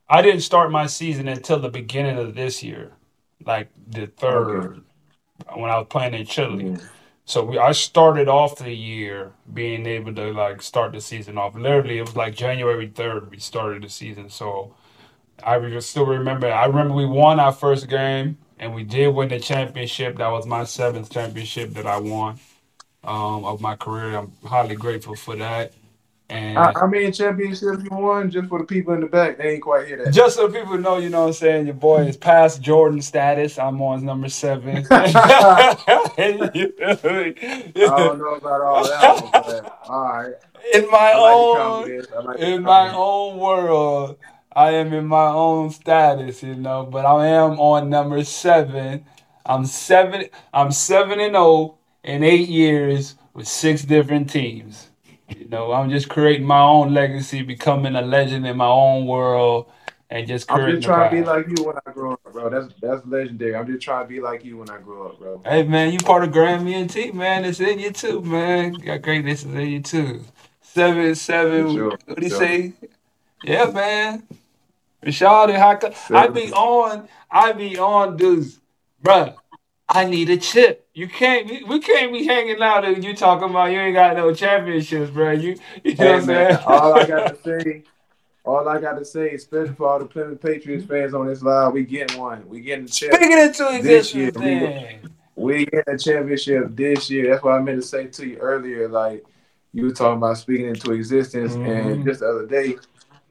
I 0.08 0.22
didn't 0.22 0.42
start 0.42 0.70
my 0.70 0.86
season 0.86 1.28
until 1.28 1.58
the 1.60 1.68
beginning 1.70 2.18
of 2.18 2.34
this 2.34 2.62
year, 2.62 2.92
like 3.44 3.70
the 3.86 4.06
third 4.06 4.82
when 5.54 5.70
I 5.70 5.78
was 5.78 5.86
playing 5.90 6.14
in 6.14 6.26
Chile. 6.26 6.68
So 7.26 7.44
we, 7.44 7.58
I 7.58 7.72
started 7.72 8.28
off 8.28 8.56
the 8.58 8.72
year 8.72 9.32
being 9.52 9.86
able 9.86 10.14
to 10.14 10.32
like 10.32 10.62
start 10.62 10.92
the 10.92 11.00
season 11.00 11.38
off. 11.38 11.54
Literally, 11.54 11.98
it 11.98 12.02
was 12.02 12.16
like 12.16 12.34
January 12.34 12.88
third 12.88 13.30
we 13.30 13.38
started 13.38 13.82
the 13.82 13.90
season. 13.90 14.30
So 14.30 14.74
I 15.42 15.78
still 15.80 16.06
remember. 16.06 16.50
I 16.50 16.66
remember 16.66 16.94
we 16.94 17.06
won 17.06 17.40
our 17.40 17.52
first 17.52 17.88
game 17.88 18.38
and 18.58 18.74
we 18.74 18.84
did 18.84 19.08
win 19.08 19.28
the 19.28 19.40
championship. 19.40 20.16
That 20.18 20.30
was 20.30 20.46
my 20.46 20.64
seventh 20.64 21.10
championship 21.10 21.74
that 21.74 21.86
I 21.86 21.98
won 21.98 22.38
um, 23.04 23.44
of 23.44 23.60
my 23.60 23.76
career. 23.76 24.16
I'm 24.18 24.32
highly 24.44 24.76
grateful 24.76 25.16
for 25.16 25.36
that. 25.36 25.74
And 26.30 26.58
how 26.58 26.86
many 26.86 27.10
championships 27.10 27.82
you 27.82 27.88
won? 27.90 28.30
Just 28.30 28.48
for 28.48 28.58
the 28.58 28.64
people 28.66 28.92
in 28.92 29.00
the 29.00 29.06
back, 29.06 29.38
they 29.38 29.54
ain't 29.54 29.62
quite 29.62 29.86
hear 29.86 30.04
that. 30.04 30.12
just 30.12 30.36
so 30.36 30.50
people 30.50 30.76
know, 30.76 30.98
you 30.98 31.08
know 31.08 31.22
what 31.22 31.26
I'm 31.28 31.32
saying, 31.32 31.66
your 31.66 31.74
boy 31.74 32.02
is 32.02 32.18
past 32.18 32.60
Jordan 32.60 33.00
status. 33.00 33.58
I'm 33.58 33.80
on 33.80 34.04
number 34.04 34.28
seven. 34.28 34.86
I 34.90 35.76
don't 37.74 38.18
know 38.18 38.34
about 38.34 38.60
all 38.60 38.84
that, 38.84 39.22
one, 39.22 39.30
but 39.32 39.78
all 39.88 40.04
right. 40.04 40.34
in 40.74 40.90
my 40.90 41.12
own 41.14 42.02
like 42.24 42.38
in 42.40 42.62
my 42.62 42.92
own 42.92 43.38
world, 43.38 44.18
I 44.54 44.72
am 44.72 44.92
in 44.92 45.06
my 45.06 45.28
own 45.28 45.70
status, 45.70 46.42
you 46.42 46.56
know, 46.56 46.84
but 46.84 47.06
I 47.06 47.28
am 47.28 47.58
on 47.58 47.88
number 47.88 48.22
seven. 48.24 49.06
I'm 49.46 49.64
seven 49.64 50.26
I'm 50.52 50.72
seven 50.72 51.20
and 51.20 51.36
oh 51.36 51.78
in 52.04 52.22
eight 52.22 52.50
years 52.50 53.14
with 53.32 53.48
six 53.48 53.82
different 53.82 54.28
teams. 54.28 54.87
You 55.28 55.46
know, 55.48 55.72
I'm 55.72 55.90
just 55.90 56.08
creating 56.08 56.46
my 56.46 56.60
own 56.60 56.94
legacy, 56.94 57.42
becoming 57.42 57.94
a 57.96 58.02
legend 58.02 58.46
in 58.46 58.56
my 58.56 58.66
own 58.66 59.06
world, 59.06 59.70
and 60.08 60.26
just 60.26 60.50
I'm 60.50 60.70
just 60.70 60.82
trying 60.84 61.10
to 61.10 61.16
be 61.16 61.22
like 61.22 61.46
you 61.48 61.64
when 61.64 61.76
I 61.86 61.92
grow 61.92 62.12
up, 62.14 62.32
bro. 62.32 62.48
That's 62.48 62.68
that's 62.80 63.06
legendary. 63.06 63.54
I'm 63.54 63.66
just 63.66 63.82
trying 63.82 64.04
to 64.04 64.08
be 64.08 64.20
like 64.20 64.44
you 64.44 64.56
when 64.58 64.70
I 64.70 64.78
grow 64.78 65.08
up, 65.08 65.18
bro. 65.18 65.42
Hey 65.44 65.64
man, 65.64 65.92
you 65.92 65.98
part 65.98 66.24
of 66.24 66.30
Grammy 66.30 66.74
and 66.74 66.88
T, 66.88 67.10
man. 67.10 67.44
It's 67.44 67.60
in 67.60 67.78
you 67.78 67.90
too, 67.90 68.22
man. 68.22 68.74
Got 68.74 69.02
greatness 69.02 69.44
is 69.44 69.52
in 69.52 69.68
you 69.68 69.80
too. 69.80 70.24
Seven, 70.62 71.14
seven. 71.14 71.74
Sure, 71.74 71.90
What 71.90 72.18
do 72.18 72.24
you 72.24 72.30
say? 72.30 72.72
Yeah, 73.42 73.66
man. 73.66 74.26
Rashad 75.04 75.48
and 75.48 75.58
Haka. 75.58 75.94
I 76.10 76.28
be 76.28 76.52
on. 76.52 77.08
I 77.30 77.52
be 77.52 77.78
on, 77.78 78.16
dudes, 78.16 78.60
bruh. 79.02 79.36
I 79.88 80.04
need 80.04 80.28
a 80.30 80.36
chip. 80.36 80.86
You 80.94 81.08
can't. 81.08 81.48
We, 81.48 81.64
we 81.64 81.80
can't 81.80 82.12
be 82.12 82.24
hanging 82.26 82.60
out 82.60 82.84
and 82.84 83.02
you 83.02 83.14
talking 83.16 83.48
about 83.50 83.70
you 83.72 83.78
ain't 83.80 83.94
got 83.94 84.16
no 84.16 84.34
championships, 84.34 85.10
bruh. 85.10 85.40
You, 85.40 85.56
you 85.84 85.94
know 85.94 86.04
Hey, 86.04 86.12
what 86.12 86.14
I'm 86.20 86.24
saying? 86.26 86.58
all 86.66 86.94
I 86.94 87.06
got 87.06 87.28
to 87.28 87.36
say, 87.64 87.82
all 88.44 88.68
I 88.68 88.80
got 88.80 88.98
to 88.98 89.04
say, 89.04 89.30
especially 89.30 89.74
for 89.74 89.88
all 89.88 89.98
the 89.98 90.04
Plymouth 90.04 90.40
Patriots 90.42 90.84
fans 90.84 91.14
on 91.14 91.26
this 91.26 91.42
live, 91.42 91.72
we 91.72 91.84
getting 91.84 92.18
one. 92.20 92.46
We 92.48 92.60
getting 92.60 92.84
the 92.86 92.90
chip. 92.90 93.14
Speaking 93.14 93.38
into 93.38 93.78
This 93.82 94.14
year, 94.14 94.28
existence, 94.28 95.02
we-. 95.36 95.44
We 95.56 95.66
getting 95.66 95.94
a 95.94 95.98
championship 95.98 96.76
this 96.76 97.08
year. 97.08 97.30
That's 97.30 97.42
what 97.44 97.54
I 97.54 97.60
meant 97.60 97.80
to 97.80 97.86
say 97.86 98.08
to 98.08 98.26
you 98.26 98.36
earlier. 98.38 98.88
Like 98.88 99.24
you 99.72 99.84
were 99.84 99.92
talking 99.92 100.18
about 100.18 100.36
speaking 100.36 100.66
into 100.68 100.92
existence, 100.92 101.54
Mhm. 101.54 101.66
and 101.94 102.04
just 102.04 102.20
the 102.20 102.28
other 102.28 102.46
day, 102.46 102.76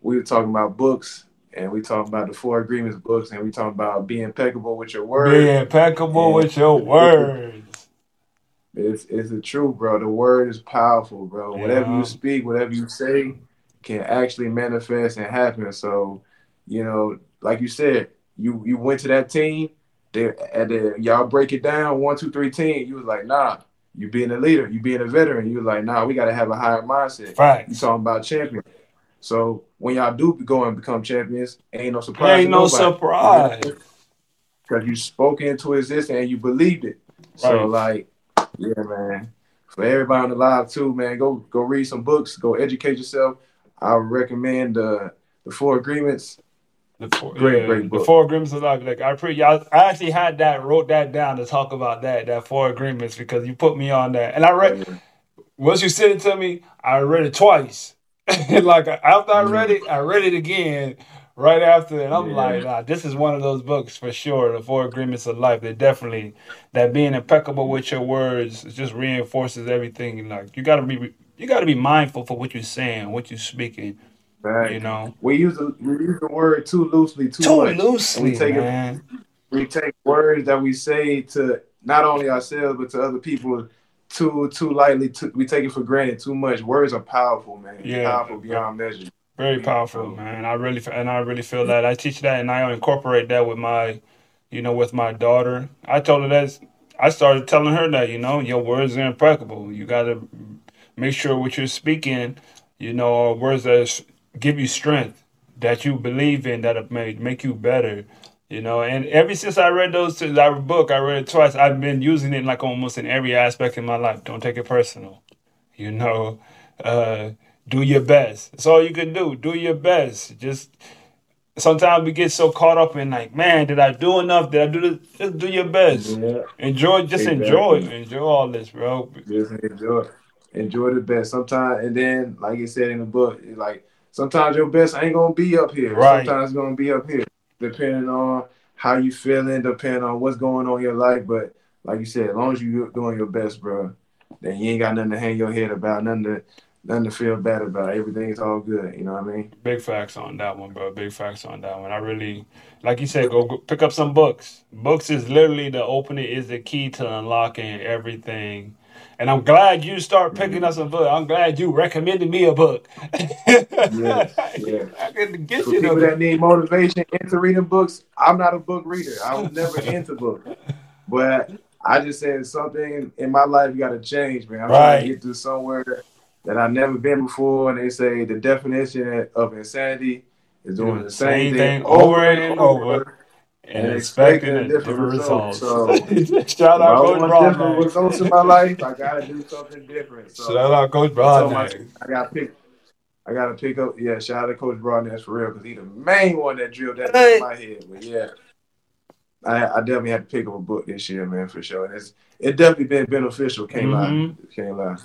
we 0.01 0.15
were 0.15 0.23
talking 0.23 0.49
about 0.49 0.77
books, 0.77 1.25
and 1.57 1.71
we 1.71 1.81
talk 1.81 2.07
about 2.07 2.27
the 2.27 2.33
Four 2.33 2.59
Agreements 2.61 2.97
books, 2.97 3.31
and 3.31 3.43
we 3.43 3.51
talk 3.51 3.73
about 3.73 4.07
being 4.07 4.23
impeccable 4.23 4.77
with 4.77 4.93
your 4.93 5.05
word. 5.05 5.31
Be 5.31 5.49
impeccable 5.49 6.33
with 6.33 6.55
your 6.57 6.79
words. 6.79 7.55
It's 8.79 9.05
it's 9.05 9.31
the 9.31 9.41
truth, 9.41 9.77
bro. 9.77 9.97
The 9.97 10.07
word 10.07 10.49
is 10.49 10.59
powerful, 10.59 11.25
bro. 11.25 11.57
Whatever 11.57 11.97
you 11.97 12.05
speak, 12.05 12.45
whatever 12.45 12.71
you 12.71 12.87
say, 12.87 13.33
can 13.81 14.01
actually 14.01 14.49
manifest 14.49 15.17
and 15.17 15.25
happen. 15.25 15.73
So, 15.73 16.21
you 16.67 16.83
know, 16.83 17.17
like 17.41 17.59
you 17.59 17.67
said, 17.67 18.09
you 18.37 18.61
you 18.67 18.77
went 18.77 18.99
to 18.99 19.07
that 19.07 19.31
team. 19.31 19.71
They 20.11 20.27
at 20.27 20.67
the 20.67 20.95
y'all 20.99 21.25
break 21.25 21.53
it 21.53 21.63
down 21.63 21.99
one 21.99 22.17
two 22.17 22.29
three 22.29 22.51
team. 22.51 22.87
You 22.87 22.95
was 22.95 23.05
like, 23.05 23.25
nah. 23.25 23.57
You 23.95 24.11
being 24.11 24.29
a 24.29 24.37
leader, 24.37 24.69
you 24.69 24.79
being 24.79 25.01
a 25.01 25.05
veteran. 25.05 25.49
You 25.49 25.57
was 25.57 25.65
like, 25.65 25.83
nah. 25.83 26.05
We 26.05 26.13
got 26.13 26.25
to 26.25 26.33
have 26.33 26.51
a 26.51 26.55
higher 26.55 26.83
mindset. 26.83 27.39
Right. 27.39 27.67
You 27.67 27.73
talking 27.73 28.01
about 28.01 28.23
champion. 28.23 28.63
So 29.27 29.65
when 29.77 29.95
y'all 29.95 30.13
do 30.13 30.39
go 30.45 30.63
and 30.63 30.77
become 30.77 31.03
champions, 31.03 31.57
ain't 31.73 31.91
no 31.91 31.99
surprise. 31.99 32.41
Ain't 32.41 32.49
no 32.49 32.67
surprise. 32.67 33.61
because 34.63 34.87
you 34.87 34.95
spoke 34.95 35.41
into 35.41 35.73
existence 35.73 36.17
and 36.17 36.29
you 36.29 36.37
believed 36.37 36.85
it. 36.85 36.97
So 37.35 37.65
like, 37.65 38.07
yeah, 38.57 38.73
man. 38.77 39.33
For 39.67 39.83
everybody 39.83 40.23
on 40.23 40.29
the 40.29 40.35
live 40.35 40.69
too, 40.69 40.93
man, 40.95 41.17
go 41.17 41.35
go 41.35 41.59
read 41.59 41.83
some 41.83 42.03
books, 42.03 42.37
go 42.37 42.55
educate 42.55 42.97
yourself. 42.97 43.37
I 43.81 43.95
recommend 43.95 44.77
the 44.77 45.11
the 45.45 45.51
Four 45.51 45.77
Agreements. 45.77 46.39
The 46.99 47.09
four, 47.15 47.33
Great, 47.35 47.59
yeah, 47.59 47.65
great 47.67 47.91
the 47.91 47.99
four 47.99 48.23
agreements 48.23 48.53
of 48.53 48.63
life. 48.63 48.81
Like 48.81 49.01
I 49.01 49.13
pre, 49.15 49.43
I, 49.43 49.57
I 49.57 49.89
actually 49.89 50.09
had 50.11 50.37
that, 50.39 50.63
wrote 50.63 50.87
that 50.87 51.11
down 51.11 51.35
to 51.37 51.45
talk 51.45 51.73
about 51.73 52.01
that, 52.03 52.25
that 52.25 52.47
four 52.47 52.69
agreements 52.69 53.17
because 53.17 53.45
you 53.45 53.53
put 53.53 53.77
me 53.77 53.91
on 53.91 54.13
that, 54.13 54.35
and 54.35 54.45
I 54.45 54.51
read. 54.51 55.01
Once 55.57 55.81
you 55.81 55.89
sent 55.89 56.13
it 56.13 56.19
to 56.21 56.35
me, 56.37 56.61
I 56.83 56.99
read 56.99 57.25
it 57.25 57.33
twice. 57.33 57.96
like 58.63 58.87
after 58.87 59.31
I 59.33 59.43
read 59.43 59.71
it, 59.71 59.83
I 59.89 59.99
read 59.99 60.23
it 60.23 60.33
again 60.33 60.95
right 61.35 61.61
after, 61.61 62.01
and 62.01 62.13
I'm 62.13 62.29
Yeah. 62.31 62.35
like, 62.35 62.63
nah, 62.63 62.81
this 62.81 63.05
is 63.05 63.15
one 63.15 63.35
of 63.35 63.41
those 63.41 63.61
books 63.61 63.95
for 63.95 64.11
sure. 64.11 64.51
The 64.53 64.61
Four 64.63 64.85
Agreements 64.85 65.25
of 65.27 65.37
Life. 65.37 65.61
They 65.61 65.73
definitely 65.73 66.33
that 66.73 66.93
being 66.93 67.13
impeccable 67.13 67.69
with 67.69 67.91
your 67.91 68.01
words 68.01 68.63
just 68.63 68.93
reinforces 68.93 69.67
everything. 69.69 70.27
Like 70.27 70.57
you 70.57 70.63
gotta 70.63 70.81
be, 70.81 71.13
you 71.37 71.47
gotta 71.47 71.65
be 71.65 71.75
mindful 71.75 72.25
for 72.25 72.37
what 72.37 72.53
you're 72.53 72.63
saying, 72.63 73.11
what 73.11 73.31
you're 73.31 73.37
speaking. 73.39 73.97
Right. 74.41 74.71
You 74.73 74.79
know, 74.81 75.15
We 75.21 75.37
use 75.37 75.57
the 75.57 75.75
we 75.79 75.93
use 75.93 76.19
the 76.19 76.27
word 76.27 76.65
too 76.65 76.89
loosely, 76.89 77.29
too, 77.29 77.43
too 77.43 77.61
loosely, 77.63 78.35
take 78.35 78.55
it- 78.55 78.61
man. 78.61 79.01
We 79.49 79.65
take 79.65 79.93
words 80.03 80.45
that 80.45 80.61
we 80.61 80.73
say 80.73 81.21
to 81.21 81.61
not 81.83 82.03
only 82.03 82.29
ourselves 82.29 82.77
but 82.77 82.89
to 82.91 83.01
other 83.01 83.17
people 83.19 83.69
too 84.09 84.49
too 84.53 84.71
lightly. 84.71 85.09
Too, 85.09 85.31
we 85.35 85.45
take 85.45 85.65
it 85.65 85.71
for 85.71 85.81
granted 85.81 86.19
too 86.19 86.35
much. 86.35 86.61
Words 86.61 86.93
are 86.93 86.99
powerful, 87.01 87.57
man. 87.57 87.81
Yeah. 87.83 88.09
powerful 88.09 88.37
beyond 88.39 88.77
measure. 88.77 89.09
Very 89.37 89.59
powerful, 89.59 90.15
man. 90.15 90.45
I 90.45 90.53
really 90.53 90.81
and 90.91 91.09
I 91.09 91.17
really 91.19 91.43
feel 91.43 91.65
that. 91.67 91.85
I 91.85 91.93
teach 91.93 92.21
that 92.21 92.39
and 92.39 92.49
I 92.49 92.71
incorporate 92.73 93.27
that 93.29 93.47
with 93.47 93.57
my, 93.57 94.01
you 94.49 94.61
know, 94.61 94.73
with 94.73 94.93
my 94.93 95.13
daughter. 95.13 95.69
I 95.85 95.99
told 95.99 96.23
her 96.23 96.29
that. 96.29 96.59
I 96.99 97.09
started 97.09 97.47
telling 97.47 97.75
her 97.75 97.87
that, 97.91 98.09
you 98.09 98.17
know, 98.17 98.39
your 98.39 98.63
words 98.63 98.97
are 98.97 99.05
impeccable. 99.05 99.71
You 99.71 99.85
got 99.85 100.03
to 100.03 100.27
make 100.95 101.13
sure 101.13 101.37
what 101.37 101.55
you're 101.55 101.67
speaking, 101.67 102.37
you 102.79 102.91
know, 102.91 103.13
are 103.13 103.33
words 103.35 103.65
that 103.65 104.01
give 104.39 104.59
you 104.59 104.65
strength, 104.65 105.23
that 105.59 105.85
you 105.85 105.97
believe 105.97 106.47
in, 106.47 106.61
that 106.61 106.89
may 106.89 107.13
make 107.13 107.43
you 107.43 107.53
better. 107.53 108.05
You 108.49 108.61
know, 108.61 108.81
and 108.81 109.05
ever 109.07 109.35
since 109.35 109.57
I 109.57 109.67
read 109.69 109.91
those 109.91 110.17
two, 110.17 110.31
that 110.33 110.65
book, 110.67 110.89
I 110.89 110.99
read 110.99 111.23
it 111.23 111.27
twice. 111.27 111.55
I've 111.55 111.81
been 111.81 112.01
using 112.01 112.33
it 112.33 112.45
like 112.45 112.63
almost 112.63 112.97
in 112.97 113.05
every 113.05 113.35
aspect 113.35 113.77
in 113.77 113.83
my 113.85 113.97
life. 113.97 114.23
Don't 114.23 114.41
take 114.41 114.55
it 114.57 114.63
personal. 114.63 115.21
You 115.75 115.91
know, 115.91 116.39
uh, 116.81 117.31
do 117.67 117.81
your 117.81 118.01
best. 118.01 118.51
That's 118.51 118.65
all 118.65 118.81
you 118.81 118.93
can 118.93 119.11
do. 119.11 119.35
Do 119.35 119.53
your 119.53 119.73
best. 119.75 120.37
Just 120.39 120.77
sometimes 121.57 122.05
we 122.05 122.13
get 122.13 122.31
so 122.31 122.49
caught 122.51 122.77
up 122.77 122.95
in 122.95 123.09
like, 123.09 123.35
man, 123.35 123.67
did 123.67 123.79
I 123.79 123.91
do 123.91 124.19
enough? 124.21 124.49
Did 124.51 124.61
I 124.61 124.71
do 124.71 124.79
this? 124.81 125.07
Just 125.17 125.37
do 125.37 125.47
your 125.49 125.65
best. 125.65 126.17
Yeah. 126.17 126.43
Enjoy. 126.57 127.01
Just 127.05 127.27
Exactly. 127.27 127.47
enjoy. 127.47 127.75
Enjoy 127.91 128.19
all 128.23 128.47
this, 128.47 128.69
bro. 128.69 129.11
Just 129.27 129.51
enjoy. 129.51 130.05
Enjoy 130.53 130.93
the 130.93 131.01
best. 131.01 131.31
Sometimes, 131.31 131.85
and 131.85 131.97
then, 131.97 132.37
like 132.39 132.57
you 132.59 132.67
said 132.67 132.91
in 132.91 132.99
the 132.99 133.05
book, 133.05 133.41
like 133.57 133.85
sometimes 134.11 134.55
your 134.55 134.69
best 134.69 134.95
ain't 134.95 135.13
gonna 135.13 135.33
be 135.33 135.57
up 135.57 135.75
here. 135.75 135.93
Right. 135.95 136.25
Sometimes 136.25 136.51
it's 136.51 136.57
gonna 136.57 136.75
be 136.77 136.93
up 136.93 137.09
here, 137.09 137.25
depending 137.59 138.09
on 138.09 138.45
how 138.75 138.97
you 138.97 139.11
feeling, 139.11 139.61
depending 139.61 140.03
on 140.03 140.19
what's 140.19 140.37
going 140.37 140.67
on 140.67 140.77
in 140.77 140.83
your 140.83 140.95
life. 140.95 141.25
But 141.25 141.55
like 141.83 141.99
you 141.99 142.05
said, 142.05 142.29
as 142.29 142.35
long 142.35 142.53
as 142.53 142.61
you're 142.61 142.89
doing 142.89 143.17
your 143.17 143.27
best, 143.27 143.61
bro, 143.61 143.93
then 144.41 144.57
you 144.57 144.71
ain't 144.71 144.81
got 144.81 144.95
nothing 144.95 145.11
to 145.11 145.19
hang 145.19 145.37
your 145.37 145.51
head 145.51 145.71
about, 145.71 146.03
nothing 146.03 146.23
to 146.23 146.43
nothing 146.83 147.03
to 147.03 147.11
feel 147.11 147.35
bad 147.37 147.61
about. 147.61 147.89
Everything's 147.89 148.39
all 148.39 148.59
good. 148.59 148.95
You 148.95 149.03
know 149.03 149.13
what 149.13 149.23
I 149.23 149.35
mean? 149.35 149.53
Big 149.63 149.81
facts 149.81 150.17
on 150.17 150.37
that 150.37 150.57
one, 150.57 150.71
bro. 150.71 150.91
Big 150.93 151.11
facts 151.11 151.45
on 151.45 151.61
that 151.61 151.79
one. 151.79 151.91
I 151.91 151.97
really, 151.97 152.45
like 152.83 152.99
you 152.99 153.07
said, 153.07 153.29
go, 153.29 153.43
go 153.43 153.57
pick 153.57 153.81
up 153.81 153.91
some 153.91 154.13
books. 154.13 154.63
Books 154.71 155.09
is 155.09 155.29
literally 155.29 155.69
the 155.69 155.83
opening, 155.83 156.25
is 156.25 156.47
the 156.47 156.59
key 156.59 156.89
to 156.91 157.17
unlocking 157.19 157.81
everything. 157.81 158.75
And 159.19 159.29
I'm 159.29 159.43
glad 159.43 159.83
you 159.83 159.99
start 159.99 160.35
picking 160.35 160.57
mm-hmm. 160.57 160.65
up 160.65 160.73
some 160.73 160.89
books. 160.89 161.09
I'm 161.09 161.25
glad 161.25 161.59
you 161.59 161.71
recommended 161.71 162.29
me 162.29 162.45
a 162.45 162.53
book. 162.53 162.87
Yes, 163.13 163.65
yes. 164.57 164.93
I 164.99 165.11
can 165.11 165.45
get 165.45 165.65
For 165.65 165.73
you 165.73 165.81
people 165.81 165.95
that 165.97 166.19
need 166.19 166.39
motivation 166.39 167.03
into 167.19 167.39
reading 167.39 167.65
books, 167.65 168.03
I'm 168.17 168.37
not 168.37 168.53
a 168.53 168.59
book 168.59 168.83
reader. 168.85 169.13
I 169.23 169.35
was 169.35 169.51
never 169.51 169.81
into 169.95 170.15
books. 170.15 170.49
But 171.07 171.51
I 171.83 172.01
just 172.01 172.19
said 172.19 172.45
something 172.45 173.11
in 173.17 173.31
my 173.31 173.45
life 173.45 173.75
got 173.77 173.89
to 173.89 173.99
change, 173.99 174.47
man. 174.49 174.61
I'm 174.61 174.69
trying 174.69 175.01
to 175.03 175.07
get 175.09 175.21
to 175.23 175.33
somewhere 175.33 176.03
that 176.45 176.57
I've 176.57 176.71
never 176.71 176.97
been 176.97 177.25
before. 177.25 177.71
And 177.71 177.79
they 177.79 177.89
say 177.89 178.25
the 178.25 178.39
definition 178.39 179.27
of 179.35 179.57
insanity 179.57 180.25
is 180.63 180.77
doing 180.77 181.03
the 181.03 181.11
same 181.11 181.55
thing 181.55 181.83
over 181.85 182.23
and 182.23 182.59
over. 182.59 183.01
and 183.01 183.16
expecting 183.67 184.55
a 184.55 184.67
different 184.67 184.99
result. 184.99 185.55
So, 185.55 185.95
Shout 186.47 186.81
out 186.81 186.97
Coach 187.05 187.19
Broadnax. 187.21 187.83
results 187.85 188.19
in 188.21 188.29
my 188.29 188.41
life, 188.41 188.81
I 188.83 188.93
gotta 188.93 189.25
do 189.27 189.43
something 189.47 189.85
different. 189.85 190.31
So 190.35 190.53
Shout 190.53 190.71
out 190.71 190.91
Coach 190.91 191.11
I 191.11 191.15
told 191.15 191.51
my 191.51 191.65
Broadnax. 191.67 191.71
team, 191.71 191.91
I 192.01 192.07
gotta 192.07 192.29
pick. 192.29 192.53
I 193.25 193.33
gotta 193.33 193.53
pick 193.55 193.77
up. 193.77 193.99
Yeah, 193.99 194.19
shout 194.19 194.43
out 194.43 194.47
to 194.47 194.55
Coach 194.55 194.77
Broadnax 194.77 195.23
for 195.23 195.33
real 195.33 195.49
because 195.51 195.65
he 195.65 195.73
the 195.73 195.83
main 195.83 196.37
one 196.37 196.55
that 196.57 196.71
drilled 196.73 196.97
that 196.97 197.13
Hey. 197.15 197.35
in 197.35 197.39
my 197.41 197.55
head. 197.55 197.85
But 197.89 198.03
yeah, 198.03 198.27
I, 199.45 199.67
I 199.67 199.79
definitely 199.81 200.11
had 200.11 200.29
to 200.29 200.37
pick 200.37 200.47
up 200.47 200.55
a 200.55 200.59
book 200.59 200.85
this 200.85 201.09
year, 201.09 201.25
man, 201.25 201.49
for 201.49 201.61
sure. 201.61 201.85
And 201.85 201.95
it's 201.95 202.13
it 202.39 202.55
definitely 202.55 202.85
been 202.85 203.05
beneficial. 203.05 203.67
Can't 203.67 203.87
Mhm. 203.87 203.91
lie. 204.39 204.45
Can't 204.55 204.77
lie. 204.77 204.95